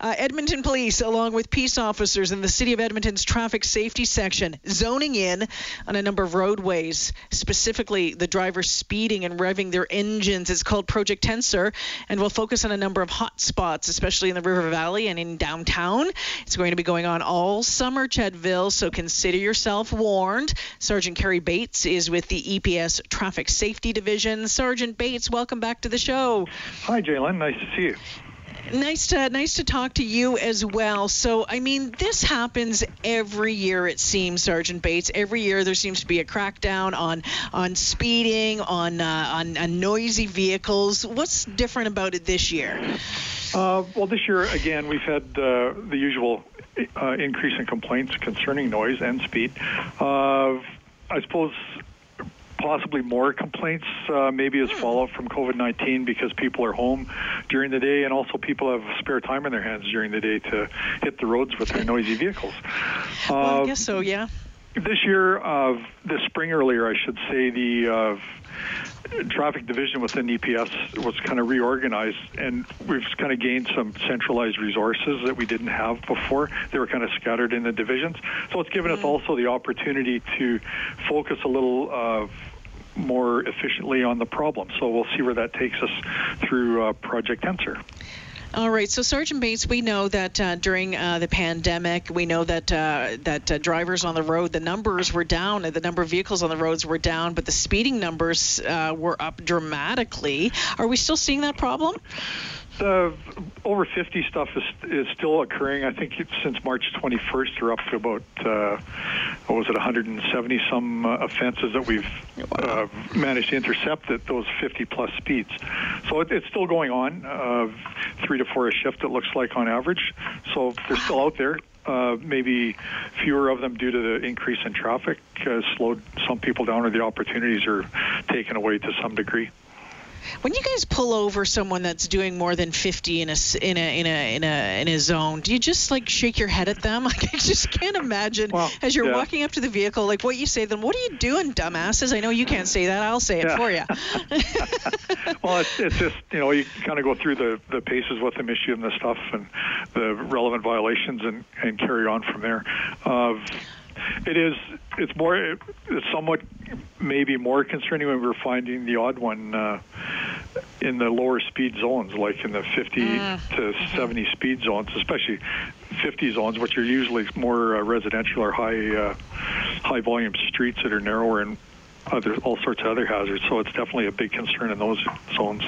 [0.00, 4.56] Uh, Edmonton Police, along with peace officers in the City of Edmonton's traffic safety section,
[4.66, 5.46] zoning in
[5.86, 10.48] on a number of roadways, specifically the drivers speeding and revving their engines.
[10.48, 11.74] It's called Project Tensor,
[12.08, 15.18] and will focus on a number of hot spots, especially in the River Valley and
[15.18, 16.06] in downtown.
[16.42, 20.54] It's going to be going on all summer, Chedville, so consider yourself warned.
[20.78, 24.48] Sergeant Kerry Bates is with the EPS Traffic Safety Division.
[24.48, 26.46] Sergeant Bates, welcome back to the show.
[26.84, 27.36] Hi, Jaylen.
[27.36, 27.96] Nice to see you.
[28.72, 31.08] Nice to nice to talk to you as well.
[31.08, 33.86] So, I mean, this happens every year.
[33.86, 35.10] It seems, Sergeant Bates.
[35.14, 39.80] Every year there seems to be a crackdown on on speeding, on uh, on, on,
[39.80, 41.04] noisy vehicles.
[41.04, 42.80] What's different about it this year?
[43.52, 46.42] Uh, well, this year again, we've had uh, the usual
[46.96, 49.52] uh, increase in complaints concerning noise and speed.
[50.00, 50.58] Uh,
[51.10, 51.52] I suppose
[52.64, 57.12] possibly more complaints, uh, maybe as fallout from COVID 19 because people are home
[57.50, 60.38] during the day and also people have spare time in their hands during the day
[60.38, 60.66] to
[61.02, 62.54] hit the roads with their noisy vehicles.
[63.28, 64.28] Well, I uh, guess so, yeah.
[64.74, 71.04] This year, uh, this spring earlier, I should say, the uh, traffic division within EPS
[71.04, 75.68] was kind of reorganized, and we've kind of gained some centralized resources that we didn't
[75.68, 76.50] have before.
[76.72, 78.16] They were kind of scattered in the divisions,
[78.52, 79.00] so it's given mm-hmm.
[79.00, 80.60] us also the opportunity to
[81.08, 81.90] focus a little.
[81.92, 82.26] Uh,
[82.96, 84.68] more efficiently on the problem.
[84.78, 85.90] So we'll see where that takes us
[86.40, 87.82] through uh, Project Tensor.
[88.56, 88.88] All right.
[88.88, 93.16] So, Sergeant Bates, we know that uh, during uh, the pandemic, we know that uh,
[93.24, 96.50] that uh, drivers on the road, the numbers were down, the number of vehicles on
[96.50, 100.52] the roads were down, but the speeding numbers uh, were up dramatically.
[100.78, 101.96] Are we still seeing that problem?
[102.78, 103.14] The
[103.64, 105.84] over 50 stuff is is still occurring.
[105.84, 106.12] I think
[106.44, 108.80] since March 21st, we're up to about uh,
[109.46, 112.06] what was it, 170 some uh, offenses that we've
[112.52, 115.50] uh, managed to intercept at those 50 plus speeds.
[116.08, 117.70] So it, it's still going on, uh,
[118.26, 119.04] three to four a shift.
[119.04, 120.14] It looks like on average.
[120.54, 121.58] So they're still out there.
[121.86, 122.76] Uh, maybe
[123.22, 126.90] fewer of them due to the increase in traffic uh, slowed some people down, or
[126.90, 127.84] the opportunities are
[128.28, 129.50] taken away to some degree.
[130.42, 134.00] When you guys pull over someone that's doing more than 50 in a in a
[134.00, 136.82] in a in a in a zone, do you just like shake your head at
[136.82, 137.04] them?
[137.14, 139.16] Like I just can't imagine well, as you're yeah.
[139.16, 140.80] walking up to the vehicle, like what you say to them.
[140.80, 142.16] What are you doing, dumbasses?
[142.16, 143.02] I know you can't say that.
[143.02, 143.56] I'll say it yeah.
[143.56, 143.82] for you.
[145.42, 148.34] well, it's, it's just you know you kind of go through the the paces with
[148.34, 149.46] them, issue them the stuff and
[149.92, 152.64] the relevant violations, and and carry on from there.
[153.04, 153.34] Uh,
[154.26, 154.54] it is.
[154.98, 155.36] It's more.
[155.36, 156.40] It's somewhat
[157.00, 159.80] maybe more concerning when we're finding the odd one uh,
[160.80, 163.48] in the lower speed zones, like in the 50 mm.
[163.50, 163.96] to mm-hmm.
[163.96, 165.38] 70 speed zones, especially
[166.02, 169.14] 50 zones, which are usually more uh, residential or high uh,
[169.82, 171.56] high volume streets that are narrower and
[172.06, 173.42] other all sorts of other hazards.
[173.48, 175.02] So it's definitely a big concern in those
[175.34, 175.62] zones.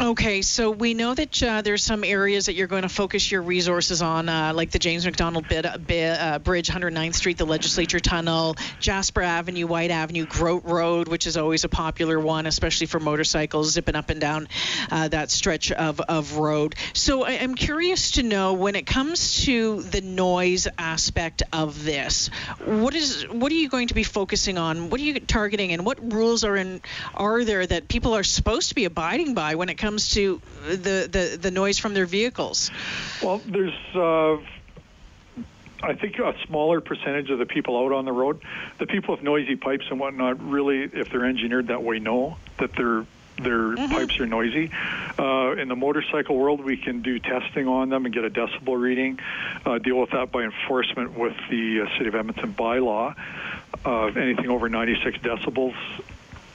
[0.00, 3.42] Okay, so we know that uh, there's some areas that you're going to focus your
[3.42, 8.00] resources on, uh, like the James Macdonald bid, bid, uh, Bridge, 109th Street, the Legislature
[8.00, 12.98] Tunnel, Jasper Avenue, Whyte Avenue, Groat Road, which is always a popular one, especially for
[12.98, 14.48] motorcycles zipping up and down
[14.90, 16.74] uh, that stretch of, of road.
[16.92, 22.30] So I, am curious to know when it comes to the noise aspect of this,
[22.64, 24.90] what is what are you going to be focusing on?
[24.90, 26.82] What are you targeting, and what rules are in
[27.14, 31.08] are there that people are supposed to be abiding by when it comes to the,
[31.10, 32.70] the, the noise from their vehicles?
[33.22, 33.74] Well, there's.
[33.94, 34.38] Uh,
[35.82, 38.40] I think a smaller percentage of the people out on the road,
[38.78, 42.74] the people with noisy pipes and whatnot, really, if they're engineered that way, know that
[42.74, 43.04] their
[43.36, 43.92] their mm-hmm.
[43.92, 44.70] pipes are noisy.
[45.18, 48.80] Uh, in the motorcycle world, we can do testing on them and get a decibel
[48.80, 49.18] reading.
[49.66, 53.14] Uh, deal with that by enforcement with the uh, City of Edmonton bylaw.
[53.84, 55.74] Uh, anything over 96 decibels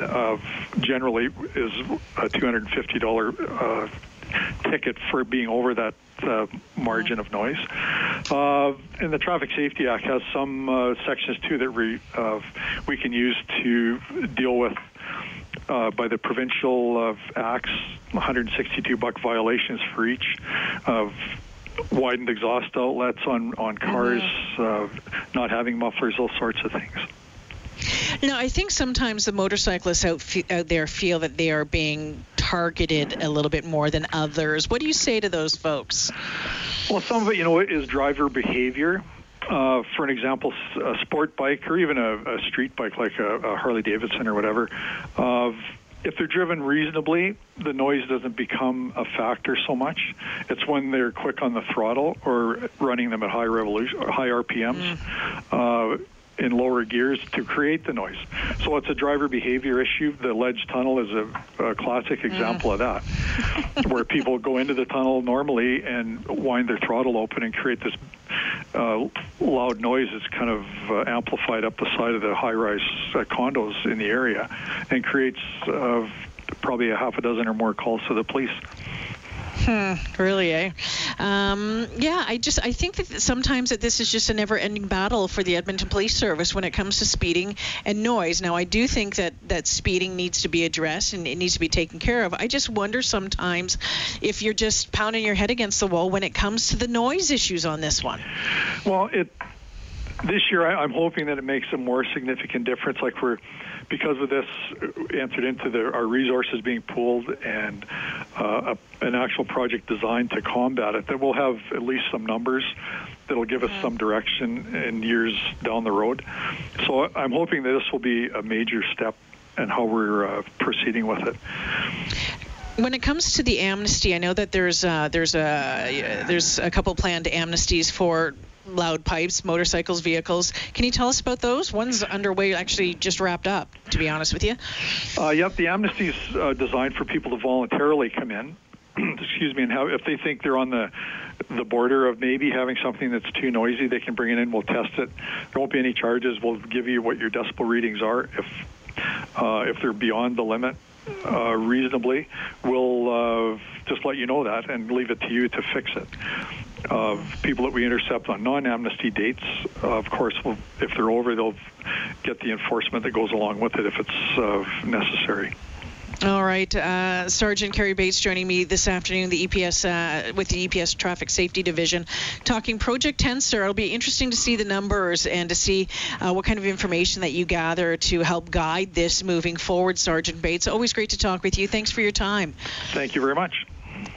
[0.00, 0.36] uh,
[0.80, 1.72] generally is
[2.16, 3.88] a $250 uh,
[4.70, 7.58] ticket for being over that uh, margin of noise.
[8.30, 12.40] Uh, and the Traffic Safety Act has some uh, sections too that we uh,
[12.86, 13.98] we can use to
[14.34, 14.76] deal with.
[15.68, 17.70] Uh, by the provincial acts,
[18.12, 20.36] 162 buck violations for each
[20.86, 21.12] of
[21.92, 24.22] widened exhaust outlets on on cars,
[24.56, 24.98] mm-hmm.
[25.34, 26.96] not having mufflers, all sorts of things.
[28.22, 33.22] No, I think sometimes the motorcyclists out, out there feel that they are being targeted
[33.22, 34.68] a little bit more than others.
[34.68, 36.10] What do you say to those folks?
[36.90, 39.04] Well, some of it, you know, is driver behavior.
[39.48, 43.36] Uh, for an example, a sport bike or even a, a street bike like a,
[43.36, 44.68] a, Harley Davidson or whatever,
[45.16, 45.52] uh,
[46.04, 50.14] if they're driven reasonably, the noise doesn't become a factor so much.
[50.48, 54.96] It's when they're quick on the throttle or running them at high revolution, high RPMs.
[54.96, 55.98] Mm.
[55.98, 56.04] Uh,
[56.38, 58.16] in lower gears to create the noise.
[58.64, 60.16] So it's a driver behavior issue.
[60.16, 63.02] The ledge tunnel is a, a classic example of that,
[63.88, 67.94] where people go into the tunnel normally and wind their throttle open and create this
[68.74, 69.08] uh,
[69.40, 72.80] loud noise that's kind of uh, amplified up the side of the high-rise
[73.14, 74.48] uh, condos in the area,
[74.90, 76.08] and creates uh,
[76.60, 78.50] probably a half a dozen or more calls to the police.
[79.60, 80.70] Hmm, really, eh?
[81.18, 85.28] Um, yeah, I just I think that sometimes that this is just a never-ending battle
[85.28, 88.40] for the Edmonton Police Service when it comes to speeding and noise.
[88.40, 91.60] Now, I do think that that speeding needs to be addressed and it needs to
[91.60, 92.34] be taken care of.
[92.34, 93.78] I just wonder sometimes
[94.20, 97.30] if you're just pounding your head against the wall when it comes to the noise
[97.30, 98.20] issues on this one.
[98.84, 99.32] Well, it
[100.24, 102.98] this year I, I'm hoping that it makes a more significant difference.
[103.00, 103.38] Like we're
[103.88, 104.46] because of this
[105.12, 107.84] entered into the, our resources being pooled and
[108.36, 112.26] uh, a, an actual project designed to combat it, that we'll have at least some
[112.26, 112.64] numbers
[113.26, 116.24] that'll give us some direction in years down the road.
[116.86, 119.14] So I'm hoping that this will be a major step
[119.56, 121.36] in how we're uh, proceeding with it
[122.78, 126.70] when it comes to the amnesty, I know that there's uh, there's a there's a
[126.70, 128.34] couple planned amnesties for
[128.68, 130.52] loud pipes, motorcycles, vehicles.
[130.74, 131.72] Can you tell us about those?
[131.72, 134.56] One's underway, actually just wrapped up, to be honest with you.
[135.16, 138.56] Uh, yep, the amnesty is uh, designed for people to voluntarily come in.
[139.20, 140.90] excuse me, and how if they think they're on the
[141.50, 144.50] the border of maybe having something that's too noisy, they can bring it in.
[144.50, 145.08] We'll test it.
[145.08, 146.40] There won't be any charges.
[146.42, 148.24] We'll give you what your decibel readings are.
[148.24, 148.46] If
[149.36, 150.76] uh, if they're beyond the limit,
[151.24, 152.28] uh, reasonably,
[152.64, 156.08] we'll uh, just let you know that and leave it to you to fix it.
[156.88, 159.42] Uh, people that we intercept on non-amnesty dates,
[159.82, 161.54] uh, of course, will, if they're over, they'll
[162.22, 165.54] get the enforcement that goes along with it if it's uh, necessary.
[166.24, 170.66] All right, uh, Sergeant Kerry Bates joining me this afternoon, the EPS uh, with the
[170.66, 172.06] EPS Traffic Safety Division,
[172.42, 173.60] talking Project Tensor.
[173.60, 175.86] It'll be interesting to see the numbers and to see
[176.20, 180.42] uh, what kind of information that you gather to help guide this moving forward, Sergeant
[180.42, 180.66] Bates.
[180.66, 181.68] Always great to talk with you.
[181.68, 182.54] Thanks for your time.
[182.90, 183.64] Thank you very much.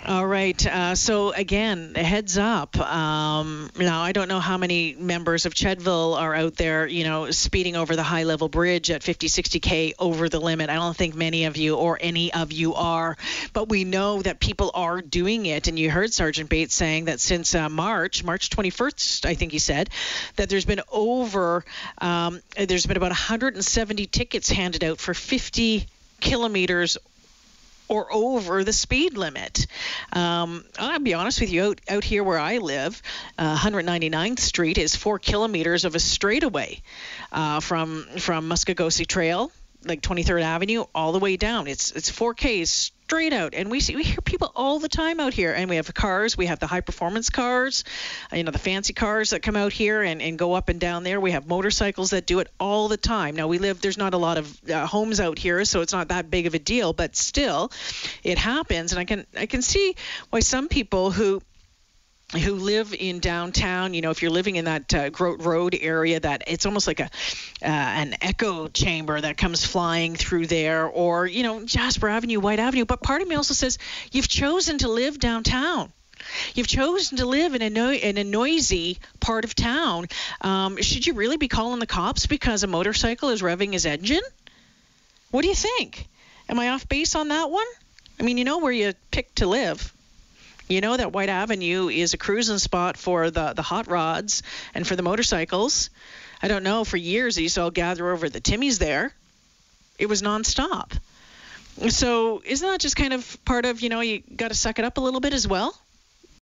[0.04, 0.66] All right.
[0.66, 2.76] Uh, so again, heads up.
[2.80, 7.30] Um, now I don't know how many members of Chedville are out there, you know,
[7.30, 10.72] speeding over the high level bridge at 50, 60k over the limit.
[10.72, 13.16] I don't think many of you or any of you are,
[13.54, 15.68] but we know that people are doing it.
[15.68, 19.60] And you heard Sergeant Bates saying that since uh, March, March 21st, I think he
[19.60, 19.92] said,
[20.36, 21.64] that there's been over,
[22.00, 25.86] um, there's been about 170 tickets handed out for 50
[26.22, 26.98] kilometers
[27.92, 29.68] or over the speed limit.
[30.14, 33.02] Um, I'll be honest with you, out, out here where I live,
[33.38, 36.82] uh, 199th Street is four kilometers of a straightaway
[37.34, 39.52] uh, from from Maskêkosihk Trail
[39.84, 41.68] like 23rd Avenue all the way down.
[41.68, 45.34] It's it's 4Ks straight out, and we see we hear people all the time out
[45.34, 45.54] here.
[45.54, 47.84] And we have cars, we have the high performance cars,
[48.32, 50.80] uh, you know, the fancy cars that come out here and, and go up and
[50.80, 51.20] down there.
[51.20, 53.36] We have motorcycles that do it all the time.
[53.36, 56.10] Now we live there's not a lot of uh, homes out here, so it's not
[56.10, 57.72] that big of a deal, but still,
[58.24, 58.92] it happens.
[58.92, 59.96] And I can I can see
[60.30, 61.42] why some people who
[62.34, 66.20] who live in downtown, you know, if you're living in that uh, Groat Road area,
[66.20, 71.28] that it's almost like a uh, an echo chamber that comes flying through there, or
[71.28, 72.86] you know, Jasper Avenue, Whyte Avenue.
[72.86, 73.78] But part of me also says
[74.12, 75.92] you've chosen to live downtown.
[76.54, 80.08] You've chosen to live in a no- in a noisy part of town.
[80.42, 84.22] Um, should you really be calling the cops because a motorcycle is revving his engine?
[85.32, 86.08] What do you think?
[86.48, 87.66] Am I off base on that one?
[88.20, 89.94] I mean, you know where you picked to live.
[90.68, 94.88] You know that Whyte Avenue is a cruising spot for the, the hot rods and
[94.88, 95.90] for the motorcycles.
[96.42, 99.14] I don't know, for years they used to all gather over the Timmy's there.
[100.00, 100.92] It was nonstop.
[101.90, 104.86] So isn't that just kind of part of, you know, you got to suck it
[104.86, 105.78] up a little bit as well?